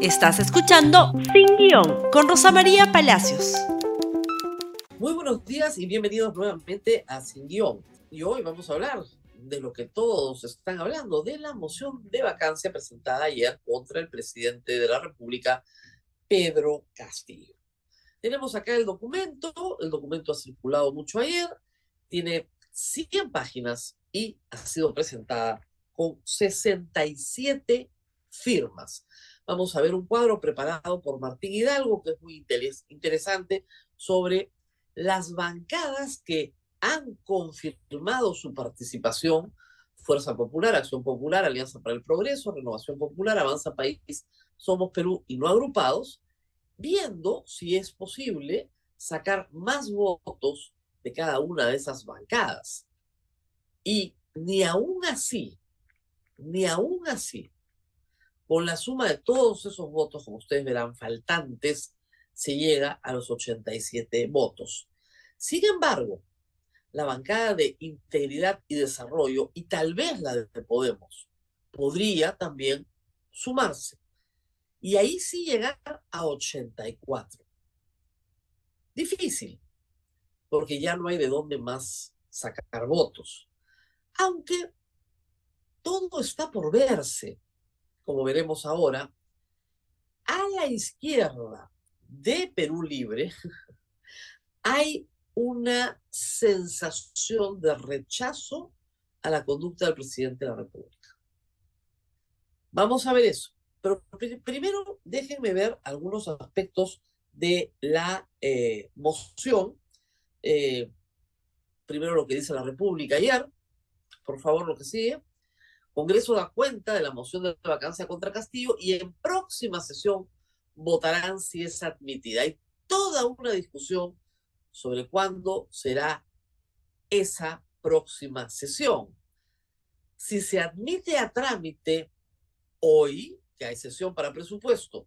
Estás 0.00 0.38
escuchando 0.38 1.12
Sin 1.32 1.56
Guión 1.56 2.08
con 2.12 2.28
Rosa 2.28 2.52
María 2.52 2.92
Palacios. 2.92 3.54
Muy 4.96 5.12
buenos 5.12 5.44
días 5.44 5.76
y 5.76 5.86
bienvenidos 5.86 6.36
nuevamente 6.36 7.04
a 7.08 7.20
Sin 7.20 7.48
Guión. 7.48 7.84
Y 8.08 8.22
hoy 8.22 8.42
vamos 8.42 8.70
a 8.70 8.74
hablar 8.74 9.02
de 9.34 9.60
lo 9.60 9.72
que 9.72 9.86
todos 9.86 10.44
están 10.44 10.78
hablando, 10.78 11.24
de 11.24 11.38
la 11.38 11.52
moción 11.52 12.08
de 12.10 12.22
vacancia 12.22 12.70
presentada 12.70 13.24
ayer 13.24 13.60
contra 13.66 13.98
el 13.98 14.08
presidente 14.08 14.78
de 14.78 14.86
la 14.86 15.00
República, 15.00 15.64
Pedro 16.28 16.84
Castillo. 16.94 17.56
Tenemos 18.20 18.54
acá 18.54 18.76
el 18.76 18.86
documento, 18.86 19.78
el 19.80 19.90
documento 19.90 20.30
ha 20.30 20.36
circulado 20.36 20.92
mucho 20.92 21.18
ayer, 21.18 21.48
tiene 22.08 22.48
100 22.70 23.32
páginas 23.32 23.96
y 24.12 24.38
ha 24.50 24.58
sido 24.58 24.94
presentada 24.94 25.60
con 25.92 26.20
67 26.22 27.90
firmas. 28.30 29.04
Vamos 29.48 29.74
a 29.74 29.80
ver 29.80 29.94
un 29.94 30.06
cuadro 30.06 30.42
preparado 30.42 31.00
por 31.00 31.18
Martín 31.20 31.54
Hidalgo, 31.54 32.02
que 32.02 32.10
es 32.10 32.20
muy 32.20 32.44
interesante, 32.88 33.64
sobre 33.96 34.52
las 34.94 35.32
bancadas 35.32 36.20
que 36.22 36.52
han 36.80 37.14
confirmado 37.24 38.34
su 38.34 38.52
participación. 38.52 39.54
Fuerza 39.94 40.36
Popular, 40.36 40.76
Acción 40.76 41.02
Popular, 41.02 41.46
Alianza 41.46 41.80
para 41.80 41.96
el 41.96 42.04
Progreso, 42.04 42.52
Renovación 42.52 42.98
Popular, 42.98 43.38
Avanza 43.38 43.74
País, 43.74 44.26
Somos 44.58 44.90
Perú 44.92 45.24
y 45.26 45.38
no 45.38 45.48
agrupados, 45.48 46.20
viendo 46.76 47.42
si 47.46 47.74
es 47.74 47.90
posible 47.90 48.70
sacar 48.98 49.48
más 49.50 49.90
votos 49.90 50.74
de 51.02 51.12
cada 51.14 51.40
una 51.40 51.68
de 51.68 51.76
esas 51.76 52.04
bancadas. 52.04 52.86
Y 53.82 54.14
ni 54.34 54.62
aún 54.62 55.06
así, 55.06 55.58
ni 56.36 56.66
aún 56.66 57.08
así, 57.08 57.50
con 58.48 58.64
la 58.64 58.76
suma 58.76 59.06
de 59.06 59.18
todos 59.18 59.66
esos 59.66 59.90
votos, 59.90 60.24
como 60.24 60.38
ustedes 60.38 60.64
verán, 60.64 60.96
faltantes, 60.96 61.94
se 62.32 62.56
llega 62.56 62.98
a 63.02 63.12
los 63.12 63.30
87 63.30 64.26
votos. 64.28 64.88
Sin 65.36 65.64
embargo, 65.66 66.22
la 66.92 67.04
bancada 67.04 67.54
de 67.54 67.76
integridad 67.78 68.62
y 68.66 68.76
desarrollo, 68.76 69.50
y 69.52 69.64
tal 69.64 69.94
vez 69.94 70.20
la 70.20 70.34
de 70.34 70.46
Podemos, 70.62 71.28
podría 71.70 72.36
también 72.36 72.86
sumarse 73.30 73.98
y 74.80 74.96
ahí 74.96 75.18
sí 75.18 75.44
llegar 75.44 75.78
a 76.10 76.26
84. 76.26 77.44
Difícil, 78.94 79.60
porque 80.48 80.80
ya 80.80 80.96
no 80.96 81.08
hay 81.08 81.18
de 81.18 81.28
dónde 81.28 81.58
más 81.58 82.14
sacar 82.30 82.86
votos. 82.86 83.48
Aunque 84.18 84.72
todo 85.82 86.20
está 86.20 86.50
por 86.50 86.72
verse, 86.72 87.38
como 88.08 88.24
veremos 88.24 88.64
ahora, 88.64 89.12
a 90.24 90.42
la 90.56 90.66
izquierda 90.66 91.70
de 92.08 92.50
Perú 92.56 92.82
Libre 92.82 93.30
hay 94.62 95.06
una 95.34 96.00
sensación 96.08 97.60
de 97.60 97.74
rechazo 97.74 98.72
a 99.20 99.28
la 99.28 99.44
conducta 99.44 99.84
del 99.84 99.94
presidente 99.94 100.46
de 100.46 100.50
la 100.50 100.56
República. 100.56 101.18
Vamos 102.70 103.06
a 103.06 103.12
ver 103.12 103.26
eso. 103.26 103.50
Pero 103.82 104.02
primero 104.42 105.00
déjenme 105.04 105.52
ver 105.52 105.78
algunos 105.82 106.28
aspectos 106.28 107.02
de 107.34 107.74
la 107.82 108.26
eh, 108.40 108.90
moción. 108.94 109.76
Eh, 110.42 110.90
primero 111.84 112.14
lo 112.14 112.26
que 112.26 112.36
dice 112.36 112.54
la 112.54 112.62
República 112.62 113.16
ayer, 113.16 113.46
por 114.24 114.40
favor 114.40 114.66
lo 114.66 114.78
que 114.78 114.84
sigue. 114.84 115.20
Congreso 115.98 116.34
da 116.34 116.48
cuenta 116.48 116.94
de 116.94 117.00
la 117.00 117.10
moción 117.10 117.42
de 117.42 117.58
vacancia 117.60 118.06
contra 118.06 118.30
Castillo 118.30 118.76
y 118.78 118.92
en 118.92 119.12
próxima 119.14 119.80
sesión 119.80 120.28
votarán 120.76 121.40
si 121.40 121.64
es 121.64 121.82
admitida. 121.82 122.42
Hay 122.42 122.56
toda 122.86 123.26
una 123.26 123.50
discusión 123.50 124.16
sobre 124.70 125.08
cuándo 125.08 125.66
será 125.72 126.24
esa 127.10 127.64
próxima 127.82 128.48
sesión. 128.48 129.12
Si 130.16 130.40
se 130.40 130.60
admite 130.60 131.18
a 131.18 131.32
trámite 131.32 132.12
hoy, 132.78 133.40
que 133.56 133.64
hay 133.64 133.74
sesión 133.74 134.14
para 134.14 134.32
presupuesto, 134.32 135.04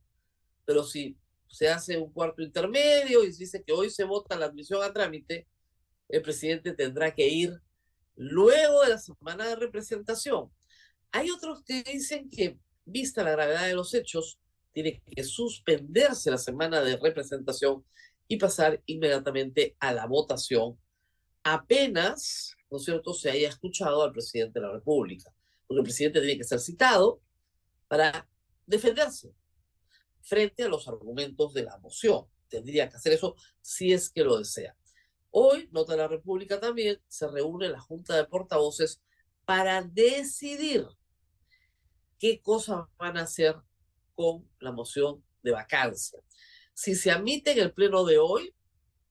pero 0.66 0.84
si 0.84 1.18
se 1.48 1.70
hace 1.70 1.98
un 1.98 2.12
cuarto 2.12 2.42
intermedio 2.42 3.24
y 3.24 3.32
se 3.32 3.40
dice 3.40 3.64
que 3.64 3.72
hoy 3.72 3.90
se 3.90 4.04
vota 4.04 4.36
la 4.36 4.48
admisión 4.48 4.84
a 4.84 4.92
trámite, 4.92 5.48
el 6.10 6.22
presidente 6.22 6.74
tendrá 6.74 7.16
que 7.16 7.30
ir 7.30 7.62
luego 8.18 8.82
de 8.82 8.90
la 8.90 8.98
semana 8.98 9.48
de 9.48 9.56
representación. 9.56 10.52
Hay 11.12 11.30
otros 11.30 11.64
que 11.64 11.84
dicen 11.84 12.30
que, 12.30 12.58
vista 12.86 13.24
la 13.24 13.32
gravedad 13.32 13.68
de 13.68 13.76
los 13.76 13.94
hechos, 13.94 14.40
tiene 14.72 15.02
que 15.06 15.24
suspenderse 15.24 16.32
la 16.32 16.38
semana 16.38 16.82
de 16.82 16.98
representación 16.98 17.86
y 18.28 18.38
pasar 18.38 18.82
inmediatamente 18.86 19.76
a 19.80 19.94
la 19.94 20.06
votación 20.06 20.80
apenas, 21.44 22.56
¿no 22.70 22.78
es 22.78 22.86
cierto?, 22.86 23.14
se 23.14 23.30
haya 23.30 23.50
escuchado 23.50 24.04
al 24.04 24.14
presidente 24.14 24.60
de 24.60 24.68
la 24.68 24.72
República. 24.72 25.34
Porque 25.68 25.80
el 25.80 25.84
presidente 25.84 26.22
tiene 26.22 26.38
que 26.38 26.44
ser 26.44 26.60
citado 26.60 27.22
para 27.88 28.28
defenderse 28.66 29.34
frente 30.22 30.64
a 30.64 30.70
los 30.70 30.88
argumentos 30.88 31.54
de 31.54 31.64
la 31.64 31.78
moción. 31.80 32.26
Tendría 32.48 32.90
que 32.90 32.98
hacer 32.98 33.14
eso 33.14 33.36
si 33.60 33.92
es 33.92 34.10
que 34.10 34.24
lo 34.24 34.38
desea. 34.38 34.76
Hoy, 35.32 35.70
Nota 35.72 35.94
de 35.94 36.00
la 36.00 36.08
República 36.08 36.60
también, 36.60 37.02
se 37.08 37.28
reúne 37.28 37.70
la 37.70 37.80
Junta 37.80 38.16
de 38.16 38.26
Portavoces 38.26 39.02
para 39.46 39.82
decidir 39.82 40.88
qué 42.22 42.40
cosas 42.40 42.86
van 43.00 43.18
a 43.18 43.24
hacer 43.24 43.56
con 44.14 44.48
la 44.60 44.72
moción 44.72 45.24
de 45.42 45.52
vacancia. 45.52 46.22
Si 46.72 46.94
se 46.94 47.10
admite 47.10 47.52
en 47.52 47.60
el 47.60 47.74
pleno 47.74 48.06
de 48.06 48.20
hoy, 48.20 48.54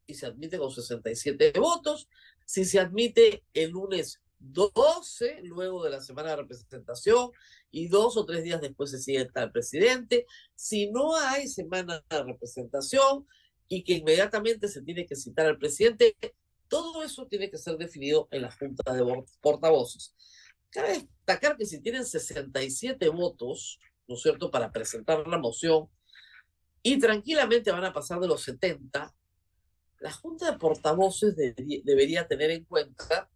y 0.06 0.14
se 0.14 0.26
admite 0.26 0.58
con 0.58 0.70
67 0.70 1.52
votos, 1.58 2.08
si 2.46 2.64
se 2.64 2.78
admite 2.78 3.44
el 3.52 3.70
lunes 3.70 4.20
12, 4.38 5.40
luego 5.42 5.82
de 5.82 5.90
la 5.90 6.00
semana 6.00 6.30
de 6.30 6.36
representación, 6.36 7.32
y 7.72 7.88
dos 7.88 8.16
o 8.16 8.24
tres 8.24 8.44
días 8.44 8.60
después 8.60 8.92
se 8.92 9.00
sienta 9.00 9.42
el 9.42 9.50
presidente. 9.50 10.26
Si 10.54 10.88
no 10.92 11.16
hay 11.16 11.48
semana 11.48 12.04
de 12.08 12.22
representación 12.22 13.26
y 13.66 13.82
que 13.82 13.94
inmediatamente 13.94 14.68
se 14.68 14.82
tiene 14.82 15.04
que 15.04 15.16
citar 15.16 15.46
al 15.46 15.58
presidente, 15.58 16.16
todo 16.68 17.02
eso 17.02 17.26
tiene 17.26 17.50
que 17.50 17.58
ser 17.58 17.76
definido 17.76 18.28
en 18.30 18.42
la 18.42 18.52
Junta 18.52 18.92
de 18.92 19.24
Portavoces. 19.40 20.14
Cabe 20.70 20.92
destacar 20.92 21.56
que 21.56 21.66
si 21.66 21.80
tienen 21.80 22.06
67 22.06 23.08
votos, 23.08 23.78
¿no 24.06 24.14
es 24.14 24.22
cierto?, 24.22 24.50
para 24.50 24.70
presentar 24.70 25.26
la 25.26 25.38
moción 25.38 25.88
y 26.82 26.98
tranquilamente 26.98 27.70
van 27.70 27.84
a 27.84 27.92
pasar 27.92 28.20
de 28.20 28.28
los 28.28 28.42
70, 28.42 29.14
la 29.98 30.12
Junta 30.12 30.50
de 30.50 30.58
Portavoces 30.58 31.36
debería 31.36 32.26
tener 32.26 32.50
en 32.50 32.64
cuenta 32.64 33.30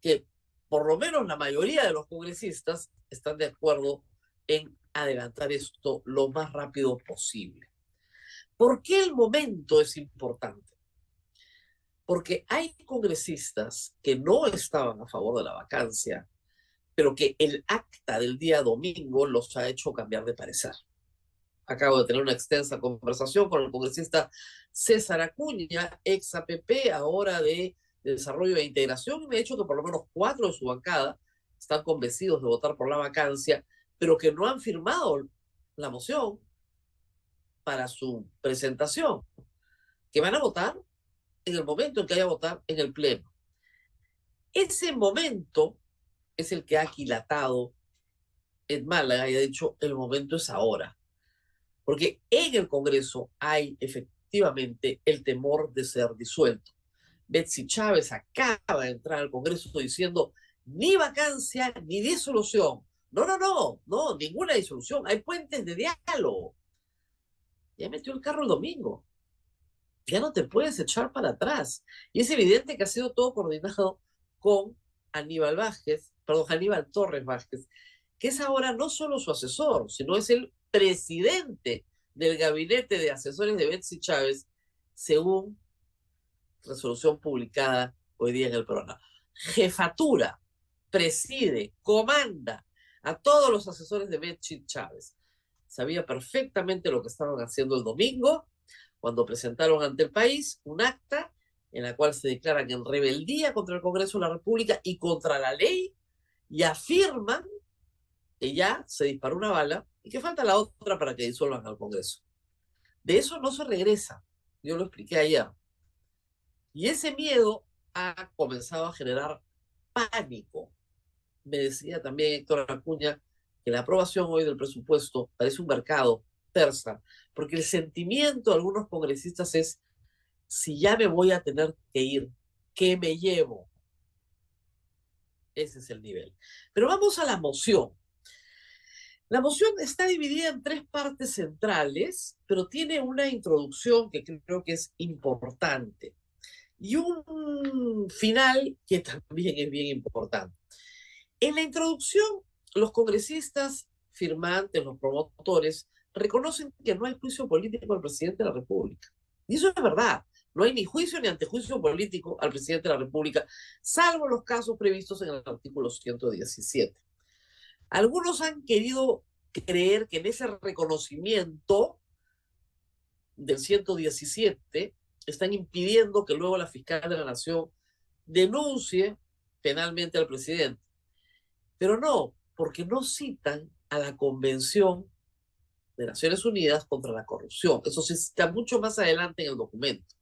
que 0.00 0.26
por 0.68 0.86
lo 0.86 0.98
menos 0.98 1.26
la 1.26 1.36
mayoría 1.36 1.84
de 1.84 1.92
los 1.92 2.06
congresistas 2.06 2.90
están 3.08 3.38
de 3.38 3.46
acuerdo 3.46 4.04
en 4.46 4.76
adelantar 4.92 5.50
esto 5.52 6.02
lo 6.04 6.28
más 6.28 6.52
rápido 6.52 6.98
posible. 6.98 7.70
¿Por 8.56 8.82
qué 8.82 9.02
el 9.02 9.14
momento 9.14 9.80
es 9.80 9.96
importante? 9.96 10.76
Porque 12.04 12.44
hay 12.48 12.74
congresistas 12.84 13.94
que 14.02 14.16
no 14.16 14.46
estaban 14.46 15.00
a 15.00 15.06
favor 15.06 15.38
de 15.38 15.44
la 15.44 15.54
vacancia, 15.54 16.28
pero 16.98 17.14
que 17.14 17.36
el 17.38 17.64
acta 17.68 18.18
del 18.18 18.40
día 18.40 18.60
domingo 18.60 19.24
los 19.24 19.56
ha 19.56 19.68
hecho 19.68 19.92
cambiar 19.92 20.24
de 20.24 20.34
parecer. 20.34 20.72
Acabo 21.64 22.00
de 22.00 22.06
tener 22.08 22.20
una 22.20 22.32
extensa 22.32 22.80
conversación 22.80 23.48
con 23.48 23.62
el 23.62 23.70
congresista 23.70 24.28
César 24.72 25.20
Acuña, 25.20 26.00
ex 26.02 26.34
APP, 26.34 26.90
ahora 26.92 27.40
de 27.40 27.76
Desarrollo 28.02 28.56
e 28.56 28.64
Integración, 28.64 29.22
y 29.22 29.28
me 29.28 29.36
ha 29.36 29.38
dicho 29.38 29.56
que 29.56 29.62
por 29.62 29.76
lo 29.76 29.84
menos 29.84 30.06
cuatro 30.12 30.48
de 30.48 30.52
su 30.52 30.64
bancada 30.64 31.16
están 31.56 31.84
convencidos 31.84 32.42
de 32.42 32.48
votar 32.48 32.76
por 32.76 32.90
la 32.90 32.96
vacancia, 32.96 33.64
pero 33.96 34.18
que 34.18 34.32
no 34.32 34.48
han 34.48 34.60
firmado 34.60 35.20
la 35.76 35.90
moción 35.90 36.40
para 37.62 37.86
su 37.86 38.26
presentación, 38.40 39.22
que 40.12 40.20
van 40.20 40.34
a 40.34 40.40
votar 40.40 40.76
en 41.44 41.54
el 41.54 41.62
momento 41.62 42.00
en 42.00 42.08
que 42.08 42.14
haya 42.14 42.26
votar 42.26 42.60
en 42.66 42.80
el 42.80 42.92
Pleno. 42.92 43.32
Ese 44.52 44.90
momento 44.90 45.76
es 46.38 46.52
el 46.52 46.64
que 46.64 46.78
ha 46.78 46.82
aquilatado 46.82 47.74
en 48.68 48.86
Málaga 48.86 49.28
y 49.28 49.36
ha 49.36 49.40
dicho, 49.40 49.76
el 49.80 49.94
momento 49.94 50.36
es 50.36 50.48
ahora. 50.48 50.96
Porque 51.84 52.22
en 52.30 52.54
el 52.54 52.68
Congreso 52.68 53.30
hay 53.38 53.76
efectivamente 53.80 55.02
el 55.04 55.24
temor 55.24 55.72
de 55.74 55.84
ser 55.84 56.14
disuelto. 56.16 56.72
Betsy 57.26 57.66
Chávez 57.66 58.12
acaba 58.12 58.84
de 58.84 58.92
entrar 58.92 59.18
al 59.18 59.30
Congreso 59.30 59.70
diciendo 59.78 60.32
ni 60.64 60.96
vacancia 60.96 61.74
ni 61.84 62.00
disolución. 62.00 62.86
No, 63.10 63.26
no, 63.26 63.36
no, 63.38 63.80
no, 63.86 64.16
ninguna 64.16 64.54
disolución. 64.54 65.02
Hay 65.06 65.20
puentes 65.22 65.64
de 65.64 65.74
diálogo. 65.74 66.54
Ya 67.76 67.88
metió 67.88 68.12
el 68.12 68.20
carro 68.20 68.42
el 68.42 68.48
domingo. 68.48 69.04
Ya 70.06 70.20
no 70.20 70.32
te 70.32 70.44
puedes 70.44 70.78
echar 70.78 71.12
para 71.12 71.30
atrás. 71.30 71.84
Y 72.12 72.20
es 72.20 72.30
evidente 72.30 72.76
que 72.76 72.84
ha 72.84 72.86
sido 72.86 73.12
todo 73.12 73.34
coordinado 73.34 74.00
con 74.38 74.76
Aníbal 75.12 75.56
Vázquez, 75.56 76.12
perdón, 76.28 76.44
Aníbal 76.50 76.92
Torres 76.92 77.24
Vázquez, 77.24 77.66
que 78.18 78.28
es 78.28 78.38
ahora 78.42 78.74
no 78.74 78.90
solo 78.90 79.18
su 79.18 79.30
asesor, 79.30 79.90
sino 79.90 80.14
es 80.14 80.28
el 80.28 80.52
presidente 80.70 81.86
del 82.14 82.36
gabinete 82.36 82.98
de 82.98 83.10
asesores 83.10 83.56
de 83.56 83.66
Betsy 83.66 83.98
Chávez, 83.98 84.46
según 84.92 85.58
resolución 86.64 87.18
publicada 87.18 87.96
hoy 88.18 88.32
día 88.32 88.48
en 88.48 88.54
el 88.56 88.66
programa. 88.66 89.00
Jefatura, 89.32 90.38
preside, 90.90 91.72
comanda 91.80 92.66
a 93.04 93.16
todos 93.16 93.50
los 93.50 93.66
asesores 93.66 94.10
de 94.10 94.18
Betsy 94.18 94.66
Chávez. 94.66 95.16
Sabía 95.66 96.04
perfectamente 96.04 96.90
lo 96.90 97.00
que 97.00 97.08
estaban 97.08 97.38
haciendo 97.38 97.74
el 97.74 97.84
domingo 97.84 98.50
cuando 99.00 99.24
presentaron 99.24 99.82
ante 99.82 100.02
el 100.02 100.10
país 100.10 100.60
un 100.64 100.82
acta 100.82 101.32
en 101.72 101.84
la 101.84 101.96
cual 101.96 102.12
se 102.12 102.28
declaran 102.28 102.70
en 102.70 102.84
rebeldía 102.84 103.54
contra 103.54 103.76
el 103.76 103.80
Congreso 103.80 104.18
de 104.18 104.26
la 104.26 104.34
República 104.34 104.78
y 104.82 104.98
contra 104.98 105.38
la 105.38 105.54
ley 105.54 105.94
y 106.48 106.62
afirman 106.62 107.44
que 108.40 108.54
ya 108.54 108.84
se 108.86 109.04
disparó 109.04 109.36
una 109.36 109.50
bala 109.50 109.86
y 110.02 110.10
que 110.10 110.20
falta 110.20 110.44
la 110.44 110.56
otra 110.56 110.98
para 110.98 111.14
que 111.14 111.24
disuelvan 111.24 111.66
al 111.66 111.76
Congreso. 111.76 112.22
De 113.02 113.18
eso 113.18 113.38
no 113.40 113.50
se 113.50 113.64
regresa. 113.64 114.24
Yo 114.62 114.76
lo 114.76 114.84
expliqué 114.84 115.18
ayer. 115.18 115.48
Y 116.72 116.86
ese 116.86 117.14
miedo 117.14 117.64
ha 117.94 118.30
comenzado 118.36 118.86
a 118.86 118.92
generar 118.92 119.42
pánico. 119.92 120.70
Me 121.44 121.58
decía 121.58 122.00
también 122.00 122.40
Héctor 122.40 122.66
Acuña 122.68 123.20
que 123.64 123.70
la 123.70 123.80
aprobación 123.80 124.26
hoy 124.28 124.44
del 124.44 124.56
presupuesto 124.56 125.30
parece 125.36 125.60
un 125.60 125.68
mercado 125.68 126.24
persa, 126.52 127.02
porque 127.34 127.56
el 127.56 127.62
sentimiento 127.62 128.50
de 128.50 128.56
algunos 128.56 128.88
congresistas 128.88 129.54
es, 129.54 129.80
si 130.46 130.78
ya 130.78 130.96
me 130.96 131.06
voy 131.06 131.32
a 131.32 131.42
tener 131.42 131.76
que 131.92 132.00
ir, 132.00 132.30
¿qué 132.74 132.96
me 132.96 133.16
llevo? 133.18 133.67
Ese 135.58 135.80
es 135.80 135.90
el 135.90 136.02
nivel. 136.02 136.32
Pero 136.72 136.88
vamos 136.88 137.18
a 137.18 137.24
la 137.24 137.36
moción. 137.38 137.90
La 139.28 139.40
moción 139.40 139.72
está 139.78 140.06
dividida 140.06 140.48
en 140.48 140.62
tres 140.62 140.84
partes 140.90 141.32
centrales, 141.34 142.38
pero 142.46 142.68
tiene 142.68 143.00
una 143.00 143.28
introducción 143.28 144.10
que 144.10 144.24
creo 144.24 144.64
que 144.64 144.72
es 144.72 144.94
importante 144.96 146.14
y 146.80 146.96
un 146.96 148.08
final 148.10 148.76
que 148.86 149.00
también 149.00 149.54
es 149.58 149.70
bien 149.70 149.98
importante. 149.98 150.56
En 151.40 151.54
la 151.54 151.62
introducción, 151.62 152.26
los 152.74 152.92
congresistas 152.92 153.88
firmantes, 154.12 154.84
los 154.84 154.98
promotores, 154.98 155.88
reconocen 156.14 156.72
que 156.84 156.94
no 156.94 157.04
hay 157.04 157.14
juicio 157.20 157.48
político 157.48 157.94
al 157.94 158.00
presidente 158.00 158.42
de 158.42 158.48
la 158.48 158.54
República. 158.54 159.08
Y 159.46 159.56
eso 159.56 159.68
es 159.68 159.82
verdad. 159.82 160.22
No 160.58 160.64
hay 160.64 160.74
ni 160.74 160.82
juicio 160.82 161.20
ni 161.20 161.28
antejuicio 161.28 161.80
político 161.80 162.36
al 162.40 162.50
presidente 162.50 162.88
de 162.88 162.94
la 162.94 163.00
República, 163.00 163.46
salvo 163.80 164.26
los 164.26 164.42
casos 164.42 164.76
previstos 164.76 165.22
en 165.22 165.28
el 165.28 165.42
artículo 165.46 165.88
117. 165.88 167.00
Algunos 167.90 168.40
han 168.40 168.64
querido 168.64 169.22
creer 169.52 170.08
que 170.08 170.16
en 170.16 170.26
ese 170.26 170.48
reconocimiento 170.60 172.00
del 173.36 173.60
117 173.60 174.96
están 175.26 175.52
impidiendo 175.52 176.24
que 176.24 176.34
luego 176.34 176.58
la 176.58 176.66
fiscal 176.66 177.08
de 177.08 177.18
la 177.18 177.24
Nación 177.24 177.70
denuncie 178.26 179.16
penalmente 179.62 180.18
al 180.18 180.26
presidente. 180.26 180.82
Pero 181.78 182.00
no, 182.00 182.34
porque 182.56 182.84
no 182.84 183.04
citan 183.04 183.70
a 183.90 184.00
la 184.00 184.16
Convención 184.16 185.08
de 185.96 186.06
Naciones 186.06 186.44
Unidas 186.44 186.84
contra 186.84 187.12
la 187.12 187.24
Corrupción. 187.24 187.80
Eso 187.84 188.02
se 188.02 188.14
está 188.14 188.50
mucho 188.50 188.80
más 188.80 188.98
adelante 188.98 189.44
en 189.44 189.52
el 189.52 189.56
documento. 189.56 190.17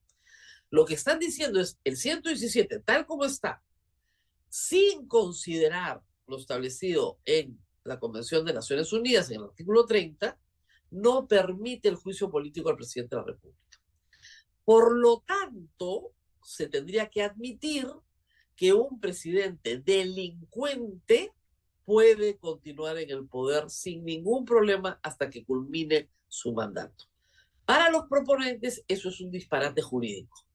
Lo 0.71 0.85
que 0.85 0.95
están 0.95 1.19
diciendo 1.19 1.61
es 1.61 1.79
el 1.85 1.97
117, 1.97 2.81
tal 2.81 3.07
como 3.07 3.25
está, 3.25 3.63
sin 4.49 5.07
considerar 5.07 6.03
lo 6.27 6.39
establecido 6.39 7.19
en 7.25 7.59
la 7.85 8.01
Convención 8.01 8.45
de 8.45 8.53
Naciones 8.53 8.93
Unidas, 8.93 9.31
en 9.31 9.37
el 9.37 9.45
artículo 9.45 9.87
30, 9.87 10.39
no 10.91 11.27
permite 11.27 11.89
el 11.89 11.97
juicio 11.97 12.31
político 12.31 12.69
al 12.69 12.77
presidente 12.77 13.15
de 13.15 13.23
la 13.23 13.27
República. 13.27 13.81
Por 14.65 14.97
lo 14.97 15.21
tanto, 15.21 16.13
se 16.43 16.69
tendría 16.69 17.09
que 17.09 17.23
admitir 17.23 17.89
que 18.57 18.73
un 18.73 18.99
presidente 18.99 19.79
delincuente 19.79 21.33
puede 21.85 22.37
continuar 22.39 22.99
en 22.99 23.11
el 23.11 23.27
poder 23.27 23.71
sin 23.71 24.05
ningún 24.05 24.45
problema 24.45 24.99
hasta 25.03 25.31
que 25.31 25.45
culmine 25.45 26.09
su 26.27 26.53
mandato. 26.53 27.05
Para 27.65 27.91
los 27.91 28.07
proponentes, 28.09 28.85
eso 28.89 29.09
es 29.09 29.21
un 29.21 29.31
disparate 29.31 29.83
jurídico. 29.83 30.46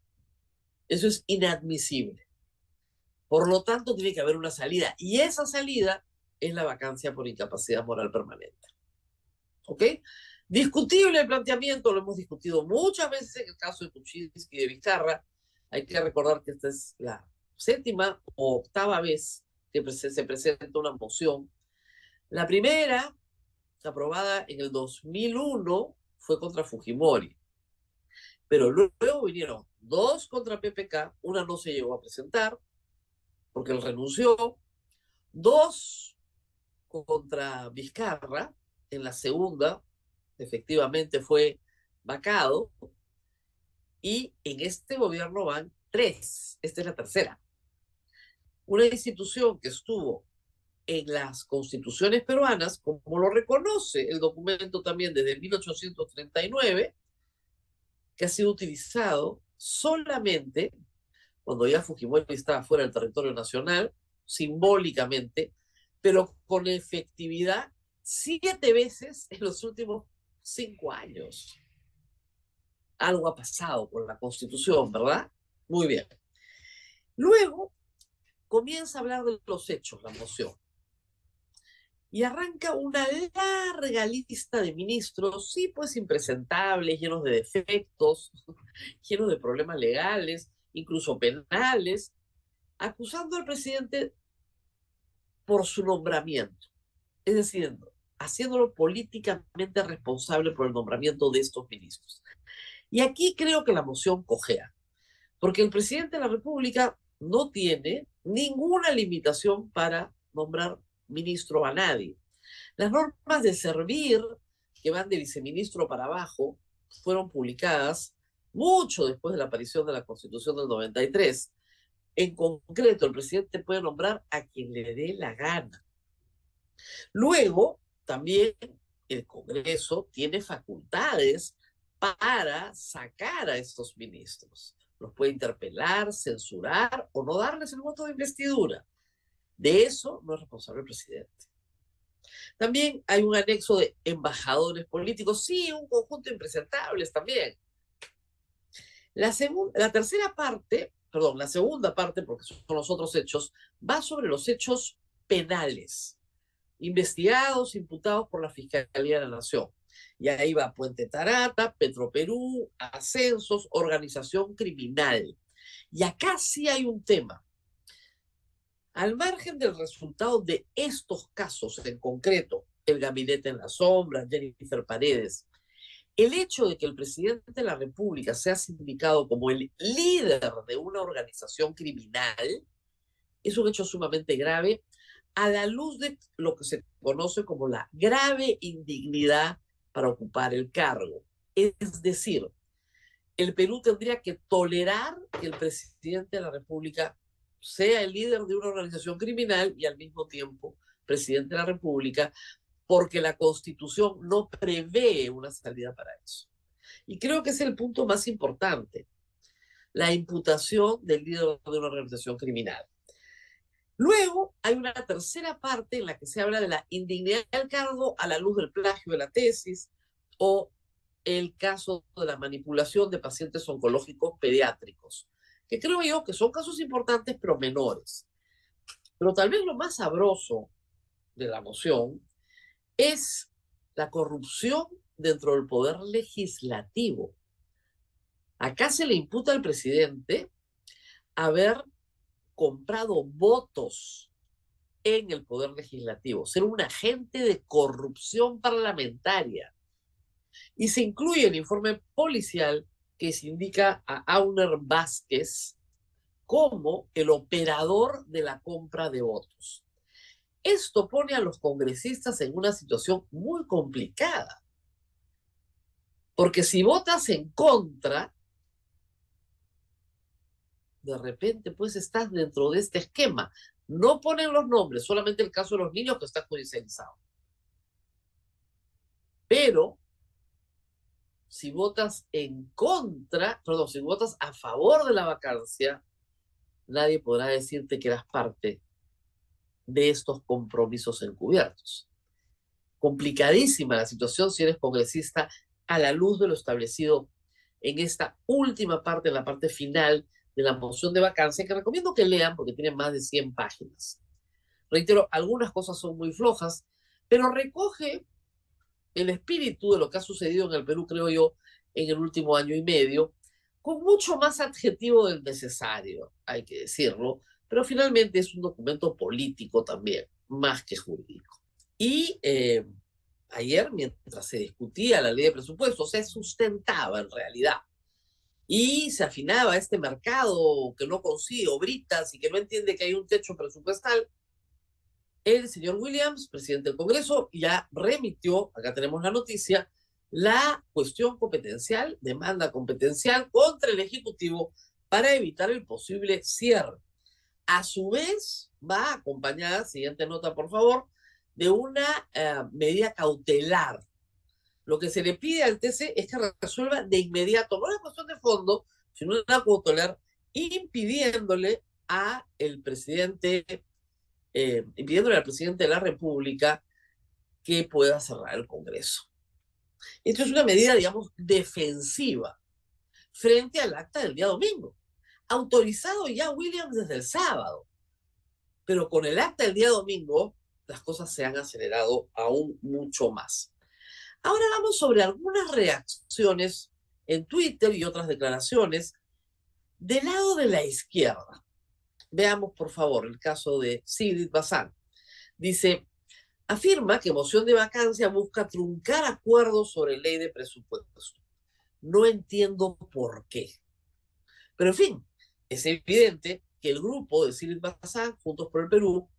Eso 0.92 1.08
es 1.08 1.24
inadmisible. 1.26 2.28
Por 3.30 3.48
lo 3.48 3.64
tanto, 3.64 3.96
tiene 3.96 4.14
que 4.14 4.20
haber 4.20 4.36
una 4.36 4.52
salida. 4.52 4.94
Y 4.98 5.22
esa 5.22 5.46
salida 5.46 6.04
es 6.38 6.54
la 6.54 6.66
vacancia 6.66 7.14
por 7.14 7.30
incapacidad 7.30 7.86
moral 7.86 8.12
permanente. 8.12 8.68
¿Ok? 9.68 9.84
Discutible 10.50 11.22
el 11.22 11.28
planteamiento, 11.28 11.94
lo 11.94 12.02
hemos 12.02 12.18
discutido 12.18 12.68
muchas 12.68 13.10
veces 13.10 13.38
en 13.38 13.48
el 13.48 13.56
caso 13.56 13.86
de 13.86 13.92
Kuczynski 13.92 14.58
y 14.58 14.60
de 14.60 14.68
Vizcarra. 14.68 15.26
Hay 15.70 15.86
que 15.86 15.98
recordar 15.98 16.44
que 16.44 16.52
esta 16.52 16.68
es 16.68 16.94
la 16.98 17.26
séptima 17.56 18.22
o 18.36 18.58
octava 18.58 19.00
vez 19.00 19.46
que 19.72 19.90
se 19.94 20.24
presenta 20.26 20.78
una 20.78 20.92
moción. 20.92 21.50
La 22.28 22.46
primera, 22.46 23.16
aprobada 23.86 24.44
en 24.46 24.60
el 24.60 24.74
2001, 24.74 25.96
fue 26.18 26.38
contra 26.38 26.66
Fujimori. 26.66 27.34
Pero 28.50 28.70
luego 28.70 29.24
vinieron 29.24 29.71
dos 29.82 30.28
contra 30.28 30.62
PPK, 30.62 31.14
una 31.22 31.44
no 31.44 31.58
se 31.58 31.74
llegó 31.74 31.94
a 31.94 32.02
presentar 32.02 32.58
porque 33.52 33.74
él 33.74 33.82
renunció, 33.82 34.58
dos 35.34 36.16
contra 36.88 37.70
Vizcarra, 37.70 38.54
en 38.90 39.04
la 39.04 39.14
segunda 39.14 39.82
efectivamente 40.38 41.22
fue 41.22 41.60
vacado, 42.04 42.72
y 44.02 44.34
en 44.44 44.62
este 44.62 44.98
gobierno 44.98 45.46
van 45.46 45.72
tres, 45.92 46.58
esta 46.62 46.82
es 46.82 46.88
la 46.88 46.96
tercera. 46.96 47.40
Una 48.66 48.86
institución 48.86 49.60
que 49.60 49.68
estuvo 49.68 50.24
en 50.88 51.06
las 51.08 51.44
constituciones 51.44 52.24
peruanas, 52.24 52.80
como 52.80 53.20
lo 53.20 53.30
reconoce 53.30 54.10
el 54.10 54.20
documento 54.20 54.82
también 54.82 55.14
desde 55.14 55.40
1839, 55.40 56.96
que 58.16 58.26
ha 58.26 58.30
sido 58.30 58.50
utilizado 58.50 59.40
solamente 59.62 60.74
cuando 61.44 61.68
ya 61.68 61.84
Fujimori 61.84 62.26
estaba 62.30 62.64
fuera 62.64 62.84
del 62.84 62.92
territorio 62.92 63.32
nacional, 63.32 63.94
simbólicamente, 64.26 65.54
pero 66.02 66.36
con 66.48 66.66
efectividad 66.66 67.72
siete 68.02 68.74
veces 68.74 69.28
en 69.30 69.42
los 69.42 69.64
últimos 69.64 70.06
cinco 70.42 70.92
años. 70.92 71.60
Algo 72.98 73.28
ha 73.28 73.36
pasado 73.36 73.88
con 73.88 74.08
la 74.08 74.18
constitución, 74.18 74.92
¿verdad? 74.92 75.30
Muy 75.68 75.86
bien. 75.86 76.08
Luego 77.16 77.72
comienza 78.48 78.98
a 78.98 79.02
hablar 79.02 79.24
de 79.24 79.40
los 79.46 79.70
hechos, 79.70 80.02
la 80.02 80.10
moción. 80.10 80.54
Y 82.12 82.24
arranca 82.24 82.74
una 82.76 83.08
larga 83.34 84.06
lista 84.06 84.62
de 84.62 84.74
ministros, 84.74 85.52
sí, 85.52 85.70
pues 85.70 85.96
impresentables, 85.96 87.00
llenos 87.00 87.24
de 87.24 87.32
defectos, 87.32 88.32
llenos 89.10 89.30
de 89.30 89.38
problemas 89.38 89.80
legales, 89.80 90.52
incluso 90.74 91.18
penales, 91.18 92.12
acusando 92.78 93.38
al 93.38 93.46
presidente 93.46 94.14
por 95.46 95.66
su 95.66 95.86
nombramiento. 95.86 96.68
Es 97.24 97.36
decir, 97.36 97.78
haciéndolo 98.20 98.74
políticamente 98.74 99.84
responsable 99.84 100.52
por 100.52 100.68
el 100.68 100.74
nombramiento 100.74 101.32
de 101.32 101.40
estos 101.40 101.70
ministros. 101.70 102.22
Y 102.90 103.02
aquí 103.02 103.36
creo 103.38 103.64
que 103.64 103.74
la 103.74 103.84
moción 103.84 104.24
cojea, 104.24 104.74
porque 105.40 105.62
el 105.62 105.70
presidente 105.70 106.18
de 106.18 106.24
la 106.24 106.28
República 106.28 106.98
no 107.20 107.52
tiene 107.52 108.08
ninguna 108.24 108.92
limitación 108.92 109.70
para 109.72 110.14
nombrar 110.34 110.78
ministro 111.12 111.66
a 111.66 111.74
nadie. 111.74 112.18
Las 112.76 112.92
normas 112.92 113.44
de 113.44 113.54
servir 113.54 114.22
que 114.82 114.92
van 114.92 115.10
de 115.10 115.18
viceministro 115.18 115.88
para 115.88 116.06
abajo 116.06 116.58
fueron 117.04 117.30
publicadas 117.30 118.16
mucho 118.54 119.06
después 119.06 119.34
de 119.34 119.38
la 119.40 119.46
aparición 119.46 119.86
de 119.86 119.94
la 119.94 120.06
Constitución 120.06 120.56
del 120.56 120.68
93. 120.68 121.52
En 122.16 122.36
concreto, 122.36 123.06
el 123.06 123.14
presidente 123.14 123.60
puede 123.60 123.82
nombrar 123.82 124.24
a 124.30 124.46
quien 124.46 124.74
le 124.74 124.94
dé 124.96 125.14
la 125.18 125.34
gana. 125.36 125.86
Luego, 127.14 127.80
también 128.06 128.56
el 129.08 129.26
Congreso 129.26 130.10
tiene 130.12 130.42
facultades 130.42 131.56
para 132.00 132.74
sacar 132.74 133.50
a 133.50 133.58
estos 133.58 133.96
ministros. 133.98 134.76
Los 135.00 135.14
puede 135.14 135.32
interpelar, 135.32 136.12
censurar 136.12 137.10
o 137.12 137.24
no 137.24 137.38
darles 137.38 137.74
el 137.74 137.82
voto 137.82 138.06
de 138.06 138.12
investidura. 138.12 138.86
De 139.62 139.84
eso 139.84 140.22
no 140.24 140.34
es 140.34 140.40
responsable 140.40 140.80
el 140.80 140.86
presidente. 140.86 141.30
También 142.58 143.04
hay 143.06 143.22
un 143.22 143.36
anexo 143.36 143.78
de 143.78 143.96
embajadores 144.04 144.86
políticos, 144.86 145.46
sí, 145.46 145.72
un 145.72 145.88
conjunto 145.88 146.30
de 146.30 146.34
impresentables 146.34 147.14
también. 147.14 147.56
La, 149.14 149.32
la 149.76 149.92
tercera 149.92 150.34
parte, 150.34 150.92
perdón, 151.12 151.38
la 151.38 151.48
segunda 151.48 151.94
parte, 151.94 152.24
porque 152.24 152.44
son 152.44 152.64
los 152.70 152.90
otros 152.90 153.16
hechos, 153.16 153.54
va 153.88 154.02
sobre 154.02 154.28
los 154.28 154.48
hechos 154.48 154.98
penales 155.28 156.18
investigados, 156.80 157.76
imputados 157.76 158.30
por 158.30 158.42
la 158.42 158.50
Fiscalía 158.50 159.20
de 159.20 159.26
la 159.28 159.36
Nación. 159.36 159.70
Y 160.18 160.30
ahí 160.30 160.56
va 160.56 160.74
Puente 160.74 161.06
Tarata, 161.06 161.76
Petroperú, 161.78 162.68
Ascensos, 162.80 163.68
Organización 163.70 164.56
Criminal. 164.56 165.38
Y 165.92 166.02
acá 166.02 166.40
sí 166.40 166.68
hay 166.68 166.86
un 166.86 167.04
tema. 167.04 167.44
Al 168.94 169.16
margen 169.16 169.58
del 169.58 169.78
resultado 169.78 170.42
de 170.42 170.66
estos 170.76 171.30
casos 171.34 171.84
en 171.86 171.98
concreto, 171.98 172.66
el 172.86 173.00
gabinete 173.00 173.50
en 173.50 173.58
la 173.58 173.70
sombra, 173.70 174.28
Jennifer 174.30 174.86
Paredes, 174.86 175.48
el 176.18 176.34
hecho 176.34 176.68
de 176.68 176.78
que 176.78 176.86
el 176.86 176.96
presidente 176.96 177.52
de 177.54 177.64
la 177.64 177.76
República 177.76 178.34
sea 178.34 178.56
sindicado 178.56 179.30
como 179.30 179.50
el 179.50 179.72
líder 179.80 180.52
de 180.68 180.76
una 180.76 181.02
organización 181.02 181.74
criminal 181.74 182.66
es 183.44 183.58
un 183.58 183.70
hecho 183.70 183.86
sumamente 183.86 184.36
grave 184.36 184.84
a 185.36 185.50
la 185.50 185.66
luz 185.68 185.98
de 185.98 186.20
lo 186.36 186.56
que 186.56 186.66
se 186.66 186.84
conoce 187.02 187.46
como 187.46 187.70
la 187.70 187.88
grave 187.94 188.58
indignidad 188.60 189.60
para 189.94 190.10
ocupar 190.10 190.54
el 190.54 190.70
cargo. 190.70 191.24
Es 191.56 192.02
decir, 192.02 192.52
el 193.38 193.54
Perú 193.54 193.82
tendría 193.82 194.22
que 194.22 194.40
tolerar 194.50 195.18
que 195.40 195.48
el 195.48 195.54
presidente 195.54 196.38
de 196.38 196.42
la 196.42 196.52
República 196.52 197.18
sea 197.62 198.02
el 198.02 198.12
líder 198.12 198.42
de 198.42 198.56
una 198.56 198.68
organización 198.68 199.18
criminal 199.18 199.74
y 199.78 199.86
al 199.86 199.96
mismo 199.96 200.28
tiempo 200.28 200.76
presidente 201.06 201.56
de 201.56 201.60
la 201.60 201.66
República, 201.66 202.34
porque 202.88 203.22
la 203.22 203.38
constitución 203.38 204.20
no 204.22 204.50
prevé 204.50 205.30
una 205.30 205.52
salida 205.52 205.96
para 205.96 206.12
eso. 206.24 206.48
Y 207.06 207.20
creo 207.20 207.44
que 207.44 207.52
es 207.52 207.62
el 207.62 207.76
punto 207.76 208.06
más 208.06 208.28
importante, 208.28 209.08
la 209.94 210.14
imputación 210.14 211.00
del 211.02 211.24
líder 211.24 211.60
de 211.66 211.78
una 211.78 211.88
organización 211.88 212.38
criminal. 212.38 212.86
Luego 213.98 214.56
hay 214.64 214.74
una 214.74 214.94
tercera 214.94 215.60
parte 215.60 215.98
en 215.98 216.08
la 216.08 216.18
que 216.18 216.26
se 216.26 216.42
habla 216.42 216.60
de 216.60 216.68
la 216.68 216.86
indignidad 216.90 217.46
del 217.52 217.70
cargo 217.70 218.16
a 218.18 218.28
la 218.28 218.40
luz 218.40 218.58
del 218.58 218.72
plagio 218.72 219.12
de 219.12 219.20
la 219.20 219.30
tesis 219.30 219.90
o 220.38 220.72
el 221.24 221.56
caso 221.56 222.04
de 222.18 222.26
la 222.26 222.38
manipulación 222.38 223.12
de 223.12 223.20
pacientes 223.20 223.68
oncológicos 223.70 224.40
pediátricos, 224.40 225.28
que 225.72 225.80
creo 225.80 226.02
yo 226.02 226.22
que 226.26 226.34
son 226.34 226.52
casos 226.52 226.82
importantes 226.82 227.38
pero 227.40 227.58
menores. 227.58 228.28
Pero 229.18 229.34
tal 229.34 229.50
vez 229.50 229.64
lo 229.64 229.74
más 229.74 229.96
sabroso 229.96 230.70
de 231.34 231.48
la 231.48 231.62
moción 231.62 232.22
es 232.98 233.50
la 233.96 234.10
corrupción 234.10 234.86
dentro 235.16 235.54
del 235.54 235.68
poder 235.68 236.02
legislativo. 236.02 237.34
Acá 238.58 238.90
se 238.90 239.06
le 239.06 239.14
imputa 239.14 239.54
al 239.54 239.62
presidente 239.62 240.52
haber 241.36 241.82
comprado 242.54 243.24
votos 243.24 244.30
en 245.06 245.32
el 245.32 245.46
Poder 245.46 245.72
Legislativo, 245.72 246.46
ser 246.46 246.64
un 246.64 246.82
agente 246.82 247.40
de 247.40 247.64
corrupción 247.66 248.60
parlamentaria. 248.60 249.74
Y 250.76 250.90
se 250.90 251.02
incluye 251.02 251.48
el 251.48 251.56
informe 251.56 252.02
policial 252.14 252.86
que 253.22 253.32
se 253.34 253.50
indica 253.50 254.04
a 254.08 254.24
Auner 254.26 254.80
Vázquez 254.82 255.78
como 256.48 257.08
el 257.14 257.30
operador 257.30 258.26
de 258.26 258.42
la 258.42 258.60
compra 258.62 259.12
de 259.12 259.22
votos. 259.22 259.86
Esto 260.64 261.08
pone 261.08 261.36
a 261.36 261.40
los 261.40 261.60
congresistas 261.60 262.42
en 262.42 262.58
una 262.58 262.72
situación 262.72 263.28
muy 263.30 263.68
complicada. 263.68 264.64
Porque 266.34 266.64
si 266.64 266.82
votas 266.82 267.30
en 267.30 267.50
contra, 267.50 268.34
de 271.04 271.16
repente 271.20 271.70
pues 271.70 271.96
estás 271.96 272.32
dentro 272.32 272.72
de 272.72 272.80
este 272.80 272.98
esquema. 272.98 273.52
No 273.88 274.20
ponen 274.20 274.52
los 274.52 274.68
nombres, 274.68 275.06
solamente 275.06 275.44
el 275.44 275.52
caso 275.52 275.78
de 275.78 275.84
los 275.84 275.94
niños 275.94 276.18
que 276.18 276.26
está 276.26 276.48
judicializado. 276.48 277.14
Pero 279.48 280.00
si 281.52 281.70
votas 281.70 282.26
en 282.32 282.72
contra, 282.76 283.62
perdón, 283.66 283.90
si 283.90 284.00
votas 284.00 284.38
a 284.40 284.54
favor 284.54 285.04
de 285.04 285.14
la 285.14 285.26
vacancia, 285.26 286.02
nadie 286.88 287.20
podrá 287.20 287.48
decirte 287.48 288.00
que 288.00 288.08
eras 288.08 288.24
parte 288.32 288.82
de 289.86 290.10
estos 290.10 290.42
compromisos 290.44 291.22
encubiertos. 291.24 292.08
Complicadísima 293.00 293.98
la 293.98 294.06
situación 294.06 294.50
si 294.50 294.64
eres 294.64 294.78
congresista 294.78 295.50
a 295.88 296.00
la 296.00 296.14
luz 296.14 296.40
de 296.40 296.48
lo 296.48 296.54
establecido 296.54 297.28
en 297.82 298.00
esta 298.00 298.38
última 298.46 299.04
parte, 299.04 299.28
en 299.28 299.36
la 299.36 299.44
parte 299.44 299.68
final 299.68 300.26
de 300.56 300.64
la 300.64 300.78
moción 300.78 301.14
de 301.14 301.20
vacancia, 301.20 301.66
que 301.66 301.74
recomiendo 301.74 302.14
que 302.14 302.24
lean 302.24 302.56
porque 302.56 302.72
tiene 302.72 302.92
más 302.92 303.12
de 303.12 303.20
100 303.20 303.54
páginas. 303.54 304.22
Reitero, 304.90 305.28
algunas 305.32 305.74
cosas 305.74 306.00
son 306.00 306.18
muy 306.18 306.32
flojas, 306.32 306.86
pero 307.28 307.52
recoge 307.52 308.26
el 309.14 309.30
espíritu 309.30 309.94
de 309.94 310.00
lo 310.00 310.10
que 310.10 310.18
ha 310.18 310.22
sucedido 310.22 310.68
en 310.68 310.80
el 310.80 310.86
Perú, 310.86 311.06
creo 311.08 311.30
yo, 311.30 311.56
en 311.94 312.10
el 312.10 312.18
último 312.18 312.56
año 312.56 312.76
y 312.76 312.84
medio, 312.84 313.34
con 313.82 314.02
mucho 314.04 314.38
más 314.38 314.60
adjetivo 314.60 315.28
del 315.28 315.44
necesario, 315.44 316.32
hay 316.46 316.64
que 316.64 316.82
decirlo, 316.82 317.42
pero 317.68 317.84
finalmente 317.84 318.40
es 318.40 318.54
un 318.54 318.62
documento 318.62 319.16
político 319.16 319.84
también, 319.84 320.26
más 320.48 320.84
que 320.84 320.96
jurídico. 320.96 321.62
Y 321.98 322.40
eh, 322.42 322.86
ayer, 323.50 323.92
mientras 323.92 324.48
se 324.48 324.58
discutía 324.58 325.22
la 325.22 325.32
ley 325.32 325.46
de 325.46 325.52
presupuestos, 325.52 326.12
se 326.12 326.24
sustentaba 326.24 327.20
en 327.20 327.30
realidad 327.32 327.78
y 328.68 329.12
se 329.12 329.24
afinaba 329.24 329.76
este 329.76 329.98
mercado 329.98 330.96
que 330.98 331.06
no 331.06 331.22
consigue 331.22 331.68
obritas 331.68 332.34
y 332.34 332.40
que 332.40 332.50
no 332.50 332.58
entiende 332.58 332.96
que 332.96 333.04
hay 333.04 333.14
un 333.14 333.28
techo 333.28 333.56
presupuestal, 333.58 334.28
el 335.44 335.70
señor 335.70 335.96
Williams, 335.96 336.48
presidente 336.48 336.90
del 336.90 336.98
Congreso, 336.98 337.50
ya 337.52 337.88
remitió, 337.92 338.72
acá 338.76 338.94
tenemos 338.94 339.24
la 339.24 339.32
noticia, 339.32 339.90
la 340.30 340.84
cuestión 340.94 341.38
competencial, 341.38 342.18
demanda 342.22 342.72
competencial 342.72 343.50
contra 343.52 343.92
el 343.92 344.00
Ejecutivo 344.00 344.74
para 345.10 345.34
evitar 345.34 345.72
el 345.72 345.86
posible 345.86 346.42
cierre. 346.44 346.98
A 347.66 347.84
su 347.84 348.10
vez, 348.10 348.72
va 348.82 349.14
acompañada, 349.14 349.86
siguiente 349.86 350.26
nota 350.26 350.56
por 350.56 350.70
favor, 350.70 351.08
de 351.56 351.70
una 351.70 352.06
eh, 352.34 352.64
medida 352.72 353.14
cautelar 353.14 354.00
lo 354.86 355.00
que 355.00 355.10
se 355.10 355.24
le 355.24 355.36
pide 355.36 355.64
al 355.64 355.80
TC 355.80 356.14
es 356.16 356.28
que 356.28 356.54
resuelva 356.60 357.04
de 357.04 357.20
inmediato, 357.20 357.80
no 357.80 357.90
es 357.90 358.00
cuestión 358.00 358.28
de 358.28 358.38
fondo, 358.40 358.86
sino 359.14 359.36
una 359.36 359.64
cautelar, 359.64 360.20
impidiéndole 360.54 361.84
a 362.08 362.46
el 362.58 362.82
presidente, 362.82 363.66
eh, 364.54 364.86
impidiéndole 364.96 365.38
al 365.38 365.44
presidente 365.44 365.84
de 365.86 365.90
la 365.90 366.00
República 366.00 366.84
que 367.64 367.84
pueda 367.84 368.20
cerrar 368.20 368.56
el 368.56 368.68
Congreso. 368.68 369.24
Esto 370.24 370.44
es 370.44 370.52
una 370.52 370.64
medida, 370.64 370.96
digamos, 370.96 371.32
defensiva 371.38 372.60
frente 373.32 373.80
al 373.80 373.94
acta 373.94 374.22
del 374.22 374.36
día 374.36 374.48
domingo, 374.48 374.96
autorizado 375.48 376.28
ya 376.28 376.52
Williams 376.52 376.96
desde 376.96 377.16
el 377.16 377.24
sábado. 377.24 377.88
Pero 378.86 379.10
con 379.10 379.26
el 379.26 379.40
acta 379.40 379.64
del 379.64 379.74
día 379.74 379.90
domingo, 379.90 380.56
las 380.88 381.02
cosas 381.02 381.34
se 381.34 381.46
han 381.46 381.58
acelerado 381.58 382.30
aún 382.34 382.78
mucho 382.82 383.32
más. 383.32 383.72
Ahora 384.44 384.66
vamos 384.72 384.98
sobre 384.98 385.24
algunas 385.24 385.72
reacciones 385.72 386.92
en 387.28 387.46
Twitter 387.46 387.96
y 387.96 388.04
otras 388.04 388.28
declaraciones 388.28 389.14
del 390.00 390.26
lado 390.26 390.56
de 390.56 390.66
la 390.66 390.84
izquierda. 390.84 391.64
Veamos, 392.32 392.72
por 392.76 392.90
favor, 392.90 393.26
el 393.26 393.40
caso 393.40 393.80
de 393.80 394.02
Sigrid 394.06 394.50
Bazán. 394.50 394.94
Dice, 395.58 396.08
afirma 396.68 397.20
que 397.20 397.34
moción 397.34 397.66
de 397.66 397.74
vacancia 397.74 398.30
busca 398.30 398.68
truncar 398.68 399.26
acuerdos 399.26 399.92
sobre 399.92 400.18
ley 400.18 400.38
de 400.38 400.50
presupuesto. 400.50 401.42
No 402.02 402.26
entiendo 402.26 402.98
por 403.12 403.46
qué. 403.48 403.70
Pero 404.78 404.92
en 404.92 404.96
fin, 404.96 405.26
es 405.70 405.86
evidente 405.86 406.64
que 406.82 406.90
el 406.90 407.00
grupo 407.00 407.46
de 407.46 407.54
Sigrid 407.54 407.82
Bazán, 407.82 408.36
Juntos 408.38 408.70
por 408.72 408.84
el 408.84 408.90
Perú, 408.90 409.30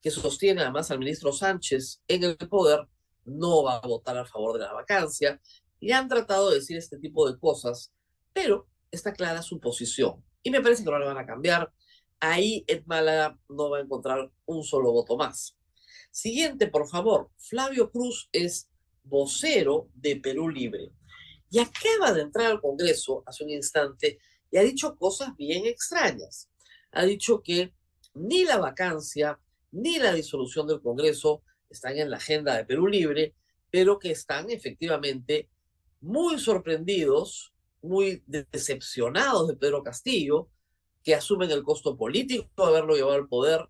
que 0.00 0.10
sostiene 0.10 0.62
además 0.62 0.90
al 0.90 0.98
ministro 0.98 1.32
Sánchez 1.32 2.02
en 2.08 2.24
el 2.24 2.36
poder, 2.36 2.80
no 3.24 3.62
va 3.62 3.76
a 3.76 3.86
votar 3.86 4.16
a 4.16 4.24
favor 4.24 4.58
de 4.58 4.64
la 4.64 4.72
vacancia, 4.72 5.40
y 5.80 5.92
han 5.92 6.08
tratado 6.08 6.50
de 6.50 6.56
decir 6.56 6.76
este 6.76 6.98
tipo 6.98 7.30
de 7.30 7.38
cosas, 7.38 7.92
pero 8.32 8.66
está 8.90 9.12
clara 9.12 9.42
su 9.42 9.60
posición. 9.60 10.24
Y 10.42 10.50
me 10.50 10.60
parece 10.60 10.82
que 10.82 10.90
no 10.90 10.98
la 10.98 11.06
van 11.06 11.18
a 11.18 11.26
cambiar. 11.26 11.72
Ahí 12.20 12.64
Ed 12.66 12.82
Málaga 12.86 13.38
no 13.48 13.70
va 13.70 13.78
a 13.78 13.82
encontrar 13.82 14.30
un 14.46 14.64
solo 14.64 14.92
voto 14.92 15.16
más. 15.16 15.56
Siguiente, 16.10 16.66
por 16.66 16.88
favor. 16.88 17.30
Flavio 17.36 17.90
Cruz 17.90 18.28
es 18.32 18.68
vocero 19.04 19.88
de 19.94 20.16
Perú 20.16 20.48
Libre. 20.48 20.90
Y 21.50 21.60
acaba 21.60 22.12
de 22.12 22.22
entrar 22.22 22.46
al 22.46 22.60
Congreso 22.60 23.22
hace 23.26 23.44
un 23.44 23.50
instante 23.50 24.18
y 24.50 24.58
ha 24.58 24.62
dicho 24.62 24.96
cosas 24.96 25.36
bien 25.36 25.66
extrañas. 25.66 26.50
Ha 26.92 27.04
dicho 27.04 27.42
que 27.42 27.72
ni 28.14 28.44
la 28.44 28.58
vacancia 28.58 29.38
ni 29.70 29.98
la 29.98 30.12
disolución 30.12 30.66
del 30.66 30.80
Congreso 30.80 31.42
están 31.70 31.98
en 31.98 32.10
la 32.10 32.16
agenda 32.16 32.56
de 32.56 32.64
Perú 32.64 32.86
Libre, 32.86 33.34
pero 33.70 33.98
que 33.98 34.10
están 34.10 34.50
efectivamente 34.50 35.48
muy 36.00 36.38
sorprendidos, 36.38 37.52
muy 37.82 38.22
decepcionados 38.26 39.48
de 39.48 39.56
Pedro 39.56 39.82
Castillo, 39.82 40.48
que 41.08 41.14
asumen 41.14 41.50
el 41.50 41.62
costo 41.62 41.96
político 41.96 42.50
de 42.58 42.64
haberlo 42.66 42.94
llevado 42.94 43.14
al 43.14 43.28
poder 43.28 43.66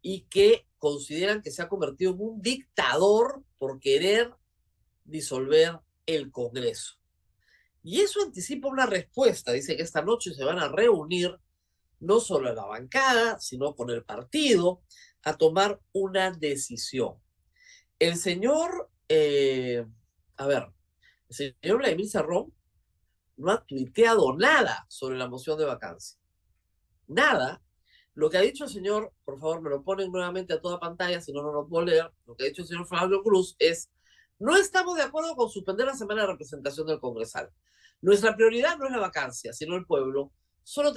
y 0.00 0.22
que 0.22 0.66
consideran 0.78 1.40
que 1.40 1.52
se 1.52 1.62
ha 1.62 1.68
convertido 1.68 2.10
en 2.10 2.20
un 2.20 2.42
dictador 2.42 3.44
por 3.56 3.78
querer 3.78 4.34
disolver 5.04 5.78
el 6.06 6.32
Congreso. 6.32 6.96
Y 7.84 8.00
eso 8.00 8.20
anticipa 8.20 8.66
una 8.66 8.86
respuesta. 8.86 9.52
Dice 9.52 9.76
que 9.76 9.84
esta 9.84 10.02
noche 10.02 10.34
se 10.34 10.42
van 10.42 10.58
a 10.58 10.66
reunir 10.66 11.38
no 12.00 12.18
solo 12.18 12.48
en 12.48 12.56
la 12.56 12.64
bancada, 12.64 13.38
sino 13.38 13.76
con 13.76 13.88
el 13.90 14.02
partido, 14.02 14.82
a 15.22 15.36
tomar 15.36 15.80
una 15.92 16.32
decisión. 16.32 17.14
El 18.00 18.16
señor, 18.16 18.90
eh, 19.08 19.86
a 20.36 20.46
ver, 20.48 20.66
el 21.28 21.36
señor 21.36 21.78
Vladimir 21.78 22.08
Cerrón 22.08 22.52
no 23.36 23.52
ha 23.52 23.64
tuiteado 23.64 24.36
nada 24.36 24.84
sobre 24.88 25.16
la 25.16 25.28
moción 25.28 25.56
de 25.56 25.66
vacancia. 25.66 26.20
Nada. 27.06 27.62
Lo 28.14 28.28
que 28.28 28.36
ha 28.36 28.42
dicho 28.42 28.64
el 28.64 28.70
señor, 28.70 29.12
por 29.24 29.38
favor, 29.38 29.62
me 29.62 29.70
lo 29.70 29.82
ponen 29.82 30.12
nuevamente 30.12 30.52
a 30.52 30.60
toda 30.60 30.78
pantalla, 30.78 31.20
si 31.20 31.32
no, 31.32 31.42
no 31.42 31.52
lo 31.52 31.66
puedo 31.66 31.86
leer. 31.86 32.10
Lo 32.26 32.34
que 32.36 32.44
ha 32.44 32.48
dicho 32.48 32.62
el 32.62 32.68
señor 32.68 32.86
Fabio 32.86 33.22
Cruz 33.22 33.56
es, 33.58 33.90
no 34.38 34.56
estamos 34.56 34.96
de 34.96 35.02
acuerdo 35.02 35.34
con 35.34 35.48
suspender 35.48 35.86
la 35.86 35.94
semana 35.94 36.22
de 36.22 36.28
representación 36.28 36.86
del 36.86 37.00
Congresal. 37.00 37.50
Nuestra 38.00 38.34
prioridad 38.34 38.76
no 38.76 38.86
es 38.86 38.90
la 38.90 38.98
vacancia, 38.98 39.52
sino 39.52 39.76
el 39.76 39.86
pueblo. 39.86 40.32
Solo 40.64 40.92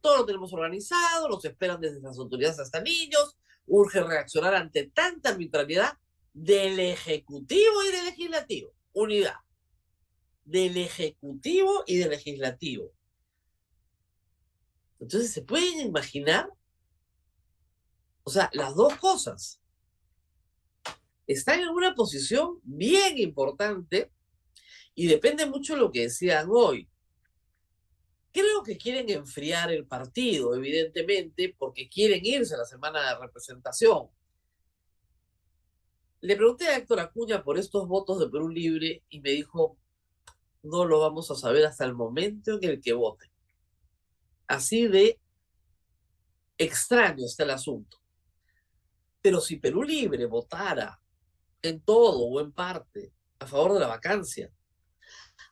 todo 0.00 0.18
lo 0.18 0.26
tenemos 0.26 0.52
organizado, 0.52 1.28
los 1.28 1.44
esperan 1.44 1.80
desde 1.80 2.00
las 2.00 2.18
autoridades 2.18 2.58
hasta 2.60 2.80
niños. 2.80 3.38
Urge 3.66 4.02
reaccionar 4.02 4.54
ante 4.54 4.90
tanta 4.90 5.30
arbitrariedad 5.30 5.94
del 6.32 6.78
Ejecutivo 6.78 7.82
y 7.82 7.92
del 7.92 8.04
Legislativo. 8.04 8.74
Unidad. 8.92 9.36
Del 10.44 10.76
Ejecutivo 10.76 11.84
y 11.86 11.98
del 11.98 12.10
Legislativo. 12.10 12.92
Entonces, 15.00 15.32
¿se 15.32 15.42
pueden 15.42 15.80
imaginar? 15.80 16.48
O 18.22 18.30
sea, 18.30 18.50
las 18.52 18.74
dos 18.74 18.94
cosas. 18.96 19.60
Están 21.26 21.60
en 21.60 21.68
una 21.68 21.94
posición 21.94 22.60
bien 22.62 23.18
importante 23.18 24.12
y 24.94 25.06
depende 25.06 25.46
mucho 25.46 25.74
de 25.74 25.80
lo 25.80 25.90
que 25.90 26.02
decían 26.02 26.48
hoy. 26.50 26.88
Creo 28.32 28.62
que 28.62 28.76
quieren 28.76 29.08
enfriar 29.10 29.72
el 29.72 29.86
partido, 29.86 30.54
evidentemente, 30.54 31.54
porque 31.58 31.88
quieren 31.88 32.24
irse 32.24 32.54
a 32.54 32.58
la 32.58 32.64
semana 32.64 33.08
de 33.08 33.18
representación. 33.18 34.08
Le 36.20 36.36
pregunté 36.36 36.68
a 36.68 36.76
Héctor 36.76 37.00
Acuña 37.00 37.42
por 37.42 37.58
estos 37.58 37.88
votos 37.88 38.20
de 38.20 38.28
Perú 38.28 38.48
Libre 38.48 39.02
y 39.08 39.20
me 39.20 39.30
dijo, 39.30 39.78
no 40.62 40.84
lo 40.84 41.00
vamos 41.00 41.30
a 41.30 41.34
saber 41.34 41.64
hasta 41.64 41.84
el 41.84 41.94
momento 41.94 42.58
en 42.60 42.64
el 42.64 42.80
que 42.80 42.92
vote. 42.92 43.29
Así 44.50 44.86
de 44.86 45.20
extraño 46.58 47.24
está 47.24 47.44
el 47.44 47.50
asunto. 47.50 47.98
Pero 49.22 49.40
si 49.40 49.56
Perú 49.56 49.82
Libre 49.82 50.26
votara 50.26 51.00
en 51.62 51.80
todo 51.80 52.26
o 52.26 52.40
en 52.40 52.52
parte 52.52 53.12
a 53.38 53.46
favor 53.46 53.74
de 53.74 53.80
la 53.80 53.86
vacancia, 53.86 54.52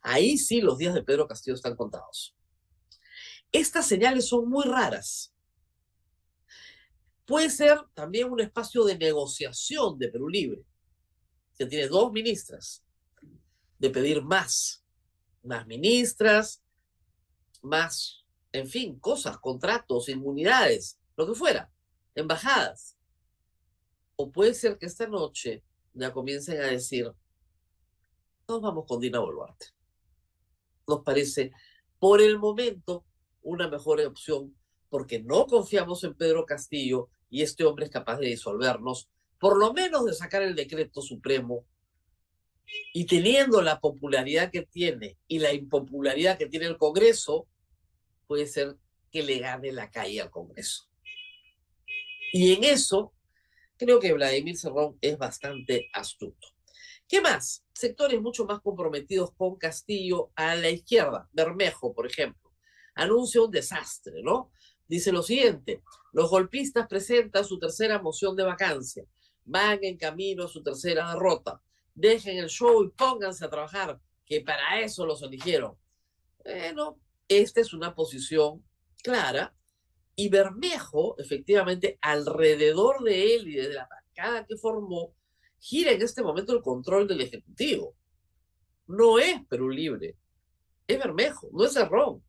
Ahí 0.03 0.39
sí 0.39 0.61
los 0.61 0.79
días 0.79 0.95
de 0.95 1.03
Pedro 1.03 1.27
Castillo 1.27 1.55
están 1.55 1.77
contados. 1.77 2.35
Estas 3.53 3.87
señales 3.87 4.29
son 4.29 4.49
muy 4.49 4.65
raras. 4.65 5.35
Puede 7.25 7.51
ser 7.51 7.79
también 7.95 8.31
un 8.31 8.41
espacio 8.41 8.85
de 8.85 8.97
negociación 8.97 9.99
de 9.99 10.09
Perú 10.09 10.29
Libre, 10.29 10.65
que 11.59 11.67
tiene 11.67 11.89
dos 11.89 12.13
ministras, 12.13 12.85
de 13.79 13.91
pedir 13.91 14.23
más, 14.23 14.85
más 15.43 15.67
ministras, 15.67 16.63
más, 17.61 18.25
en 18.53 18.69
fin, 18.69 18.99
cosas, 18.99 19.39
contratos, 19.39 20.09
inmunidades, 20.09 20.99
lo 21.17 21.27
que 21.27 21.35
fuera, 21.35 21.71
embajadas. 22.15 22.97
O 24.17 24.31
puede 24.31 24.55
ser 24.55 24.79
que 24.79 24.87
esta 24.87 25.07
noche 25.07 25.63
ya 25.95 26.13
comiencen 26.13 26.61
a 26.61 26.67
decir, 26.67 27.13
nos 28.49 28.61
vamos 28.61 28.85
con 28.87 29.01
Dina 29.01 29.21
Boluarte 29.21 29.79
nos 30.89 31.03
parece 31.03 31.53
por 31.99 32.21
el 32.21 32.39
momento 32.39 33.05
una 33.43 33.69
mejor 33.69 34.01
opción 34.01 34.57
porque 34.89 35.21
no 35.21 35.47
confiamos 35.47 36.03
en 36.03 36.15
Pedro 36.15 36.47
Castillo 36.47 37.09
y 37.31 37.43
este 37.43 37.65
hombre 37.65 37.85
es 37.85 37.91
capaz 37.91 38.19
de 38.19 38.29
disolvernos, 38.29 39.09
por 39.39 39.59
lo 39.59 39.73
menos 39.75 40.07
de 40.07 40.15
sacar 40.15 40.43
el 40.43 40.55
decreto 40.55 41.03
supremo 41.03 41.67
y 42.95 43.05
teniendo 43.05 43.61
la 43.61 43.81
popularidad 43.81 44.51
que 44.51 44.63
tiene 44.63 45.19
y 45.29 45.39
la 45.39 45.53
impopularidad 45.53 46.39
que 46.39 46.47
tiene 46.47 46.67
el 46.67 46.79
Congreso, 46.79 47.47
puede 48.29 48.47
ser 48.47 48.77
que 49.11 49.25
le 49.25 49.39
gane 49.39 49.73
la 49.73 49.91
calle 49.91 50.21
al 50.21 50.31
Congreso. 50.31 50.89
Y 52.33 52.53
en 52.53 52.63
eso 52.63 53.13
creo 53.77 53.99
que 53.99 54.13
Vladimir 54.13 54.57
Cerrón 54.57 54.99
es 55.01 55.19
bastante 55.19 55.89
astuto. 55.93 56.47
¿Qué 57.09 57.23
más? 57.23 57.65
Sectores 57.73 58.21
mucho 58.21 58.45
más 58.45 58.61
comprometidos 58.61 59.33
con 59.33 59.57
Castillo 59.57 60.31
a 60.37 60.55
la 60.55 60.69
izquierda. 60.69 61.29
Bermejo, 61.33 61.95
por 61.95 62.07
ejemplo, 62.07 62.53
anuncia 62.95 63.41
un 63.41 63.51
desastre, 63.51 64.23
¿no? 64.23 64.53
Dice 64.87 65.11
lo 65.11 65.23
siguiente, 65.23 65.83
los 66.13 66.29
golpistas 66.29 66.87
presentan 66.87 67.45
su 67.45 67.59
tercera 67.59 67.99
moción 67.99 68.37
de 68.37 68.43
vacancia, 68.43 69.05
van 69.45 69.79
en 69.83 69.97
camino 69.97 70.45
a 70.45 70.49
su 70.49 70.63
tercera 70.63 71.13
derrota, 71.13 71.63
dejen 71.95 72.39
el 72.39 72.49
show 72.49 72.85
y 72.85 72.91
pónganse 72.91 73.45
a 73.45 73.51
trabajar, 73.51 73.99
que 74.25 74.41
para 74.41 74.81
eso 74.81 75.07
los 75.07 75.23
eligieron. 75.23 75.77
Bueno, 76.43 76.99
esta 77.29 77.61
es 77.61 77.73
una 77.73 77.95
posición 77.95 78.65
clara 79.03 79.55
y 80.17 80.29
Bermejo, 80.31 81.17
efectivamente, 81.19 81.99
alrededor 82.01 83.05
de 83.05 83.37
él 83.37 83.49
y 83.49 83.57
de 83.57 83.73
la 83.73 83.89
bancada 83.89 84.45
que 84.47 84.57
formó, 84.57 85.15
gira 85.61 85.93
en 85.93 86.03
este 86.03 86.23
momento 86.23 86.53
el 86.53 86.63
control 86.63 87.07
del 87.07 87.21
Ejecutivo. 87.21 87.95
No 88.87 89.19
es 89.19 89.45
Perú 89.47 89.69
Libre, 89.69 90.17
es 90.89 90.99
Bermejo, 90.99 91.51
no 91.53 91.65
es 91.65 91.73
Cerrón. 91.73 92.25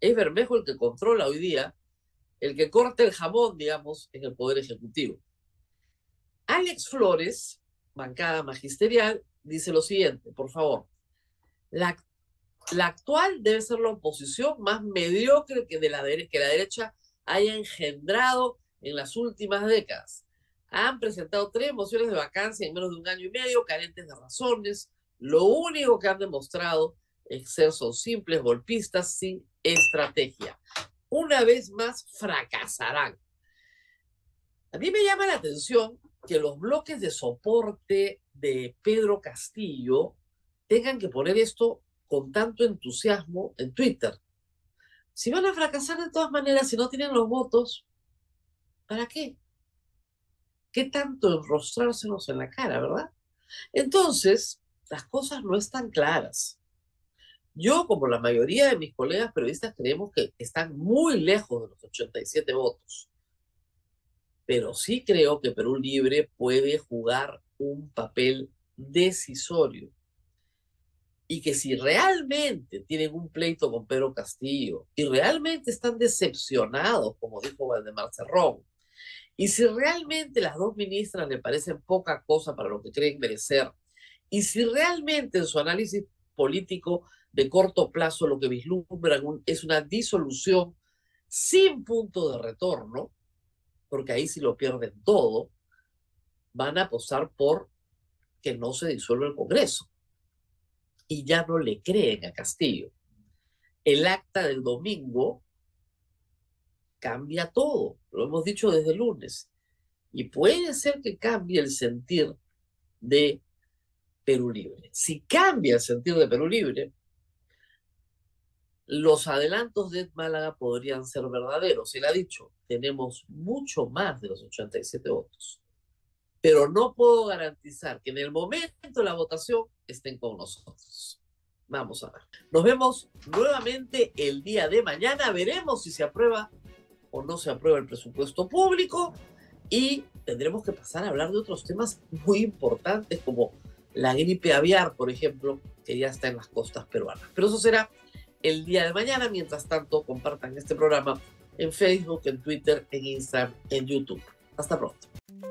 Es 0.00 0.16
Bermejo 0.16 0.56
el 0.56 0.64
que 0.64 0.76
controla 0.78 1.26
hoy 1.26 1.38
día, 1.38 1.74
el 2.38 2.56
que 2.56 2.70
corta 2.70 3.02
el 3.02 3.12
jamón, 3.12 3.58
digamos, 3.58 4.08
en 4.12 4.24
el 4.24 4.34
Poder 4.34 4.58
Ejecutivo. 4.58 5.20
Alex 6.46 6.88
Flores, 6.88 7.60
bancada 7.94 8.42
magisterial, 8.42 9.22
dice 9.42 9.72
lo 9.72 9.82
siguiente, 9.82 10.32
por 10.32 10.50
favor. 10.50 10.86
La, 11.70 11.96
la 12.72 12.86
actual 12.86 13.42
debe 13.42 13.60
ser 13.60 13.80
la 13.80 13.90
oposición 13.90 14.54
más 14.60 14.82
mediocre 14.82 15.66
que, 15.68 15.80
la 15.88 16.02
derecha 16.02 16.94
haya 17.24 17.54
engendrado 17.54 18.58
en 18.80 18.96
las 18.96 19.16
últimas 19.16 19.66
décadas 19.66 20.24
han 20.70 21.00
presentado 21.00 21.50
tres 21.50 21.72
mociones 21.72 22.08
de 22.08 22.16
vacancia 22.16 22.66
en 22.66 22.74
menos 22.74 22.90
de 22.90 22.96
un 22.96 23.08
año 23.08 23.26
y 23.26 23.30
medio, 23.30 23.64
carentes 23.64 24.06
de 24.06 24.14
razones. 24.14 24.90
Lo 25.18 25.44
único 25.44 25.98
que 25.98 26.08
han 26.08 26.18
demostrado 26.18 26.96
es 27.24 27.52
ser 27.52 27.72
son 27.72 27.92
simples 27.92 28.40
golpistas 28.40 29.14
sin 29.16 29.44
estrategia. 29.62 30.58
Una 31.08 31.44
vez 31.44 31.70
más 31.70 32.06
fracasarán. 32.18 33.18
A 34.72 34.78
mí 34.78 34.90
me 34.92 35.02
llama 35.04 35.26
la 35.26 35.34
atención 35.34 35.98
que 36.26 36.38
los 36.38 36.58
bloques 36.58 37.00
de 37.00 37.10
soporte 37.10 38.22
de 38.32 38.76
Pedro 38.82 39.20
Castillo 39.20 40.14
tengan 40.68 41.00
que 41.00 41.08
poner 41.08 41.36
esto 41.36 41.82
con 42.10 42.32
tanto 42.32 42.64
entusiasmo 42.64 43.54
en 43.56 43.72
Twitter. 43.72 44.20
Si 45.14 45.30
van 45.30 45.46
a 45.46 45.54
fracasar 45.54 45.96
de 45.98 46.10
todas 46.10 46.32
maneras, 46.32 46.68
si 46.68 46.76
no 46.76 46.88
tienen 46.88 47.14
los 47.14 47.28
votos, 47.28 47.86
¿para 48.88 49.06
qué? 49.06 49.36
¿Qué 50.72 50.86
tanto 50.86 51.32
enrostrársenos 51.32 52.28
en 52.28 52.38
la 52.38 52.50
cara, 52.50 52.80
verdad? 52.80 53.10
Entonces, 53.72 54.60
las 54.90 55.06
cosas 55.06 55.44
no 55.44 55.56
están 55.56 55.90
claras. 55.90 56.58
Yo, 57.54 57.86
como 57.86 58.08
la 58.08 58.18
mayoría 58.18 58.70
de 58.70 58.78
mis 58.78 58.92
colegas 58.92 59.32
periodistas, 59.32 59.74
creemos 59.76 60.10
que 60.12 60.34
están 60.36 60.76
muy 60.76 61.20
lejos 61.20 61.62
de 61.62 61.68
los 61.68 61.84
87 61.84 62.52
votos. 62.54 63.08
Pero 64.46 64.74
sí 64.74 65.04
creo 65.04 65.40
que 65.40 65.52
Perú 65.52 65.76
Libre 65.76 66.28
puede 66.36 66.78
jugar 66.78 67.40
un 67.58 67.88
papel 67.90 68.50
decisorio. 68.76 69.92
Y 71.32 71.42
que 71.42 71.54
si 71.54 71.76
realmente 71.76 72.80
tienen 72.80 73.14
un 73.14 73.28
pleito 73.28 73.70
con 73.70 73.86
Pedro 73.86 74.12
Castillo 74.12 74.88
y 74.96 75.04
realmente 75.04 75.70
están 75.70 75.96
decepcionados, 75.96 77.14
como 77.20 77.40
dijo 77.40 77.68
Valdemar 77.68 78.10
Cerrón, 78.12 78.64
y 79.36 79.46
si 79.46 79.64
realmente 79.64 80.40
las 80.40 80.56
dos 80.56 80.74
ministras 80.74 81.28
le 81.28 81.38
parecen 81.38 81.80
poca 81.82 82.24
cosa 82.26 82.56
para 82.56 82.68
lo 82.68 82.82
que 82.82 82.90
creen 82.90 83.20
merecer, 83.20 83.70
y 84.28 84.42
si 84.42 84.64
realmente 84.64 85.38
en 85.38 85.46
su 85.46 85.60
análisis 85.60 86.02
político 86.34 87.08
de 87.30 87.48
corto 87.48 87.92
plazo 87.92 88.26
lo 88.26 88.40
que 88.40 88.48
vislumbran 88.48 89.22
es 89.46 89.62
una 89.62 89.82
disolución 89.82 90.74
sin 91.28 91.84
punto 91.84 92.32
de 92.32 92.42
retorno, 92.42 93.12
porque 93.88 94.14
ahí 94.14 94.26
si 94.26 94.40
lo 94.40 94.56
pierden 94.56 95.00
todo, 95.04 95.48
van 96.52 96.76
a 96.76 96.86
apostar 96.86 97.30
por 97.30 97.68
que 98.42 98.58
no 98.58 98.72
se 98.72 98.88
disuelva 98.88 99.28
el 99.28 99.36
Congreso. 99.36 99.88
Y 101.10 101.24
ya 101.24 101.44
no 101.44 101.58
le 101.58 101.82
creen 101.82 102.24
a 102.24 102.32
Castillo. 102.32 102.92
El 103.82 104.06
acta 104.06 104.46
del 104.46 104.62
domingo 104.62 105.42
cambia 107.00 107.50
todo, 107.50 107.98
lo 108.12 108.26
hemos 108.26 108.44
dicho 108.44 108.70
desde 108.70 108.92
el 108.92 108.98
lunes. 108.98 109.50
Y 110.12 110.28
puede 110.28 110.72
ser 110.72 111.00
que 111.02 111.18
cambie 111.18 111.58
el 111.58 111.68
sentir 111.72 112.36
de 113.00 113.40
Perú 114.24 114.52
Libre. 114.52 114.88
Si 114.92 115.22
cambia 115.22 115.74
el 115.74 115.80
sentir 115.80 116.14
de 116.14 116.28
Perú 116.28 116.46
Libre, 116.46 116.92
los 118.86 119.26
adelantos 119.26 119.90
de 119.90 120.10
Málaga 120.14 120.54
podrían 120.54 121.04
ser 121.04 121.26
verdaderos. 121.26 121.92
Él 121.96 122.04
ha 122.04 122.12
dicho, 122.12 122.52
tenemos 122.68 123.24
mucho 123.26 123.86
más 123.86 124.20
de 124.20 124.28
los 124.28 124.44
87 124.44 125.10
votos. 125.10 125.60
Pero 126.40 126.68
no 126.68 126.94
puedo 126.94 127.26
garantizar 127.26 128.00
que 128.02 128.10
en 128.10 128.18
el 128.18 128.30
momento 128.30 128.90
de 128.94 129.04
la 129.04 129.14
votación 129.14 129.64
estén 129.86 130.18
con 130.18 130.36
nosotros. 130.36 131.20
Vamos 131.68 132.02
a 132.02 132.10
ver. 132.10 132.22
Nos 132.50 132.64
vemos 132.64 133.10
nuevamente 133.30 134.12
el 134.16 134.42
día 134.42 134.68
de 134.68 134.82
mañana. 134.82 135.30
Veremos 135.30 135.82
si 135.82 135.90
se 135.90 136.02
aprueba 136.02 136.50
o 137.10 137.22
no 137.22 137.38
se 137.38 137.50
aprueba 137.50 137.78
el 137.78 137.86
presupuesto 137.86 138.48
público 138.48 139.12
y 139.68 140.04
tendremos 140.24 140.64
que 140.64 140.72
pasar 140.72 141.04
a 141.04 141.08
hablar 141.08 141.30
de 141.30 141.38
otros 141.38 141.64
temas 141.64 142.00
muy 142.26 142.40
importantes 142.40 143.20
como 143.20 143.52
la 143.94 144.14
gripe 144.14 144.52
aviar, 144.52 144.94
por 144.94 145.10
ejemplo, 145.10 145.60
que 145.84 145.98
ya 145.98 146.08
está 146.08 146.28
en 146.28 146.36
las 146.36 146.48
costas 146.48 146.86
peruanas. 146.86 147.24
Pero 147.34 147.48
eso 147.48 147.58
será 147.58 147.90
el 148.42 148.64
día 148.64 148.84
de 148.84 148.92
mañana. 148.92 149.28
Mientras 149.28 149.66
tanto, 149.66 150.02
compartan 150.02 150.56
este 150.56 150.74
programa 150.74 151.20
en 151.58 151.72
Facebook, 151.72 152.22
en 152.24 152.42
Twitter, 152.42 152.86
en 152.90 153.04
Instagram, 153.04 153.54
en 153.70 153.86
YouTube. 153.86 154.22
Hasta 154.56 154.78
pronto. 154.78 155.19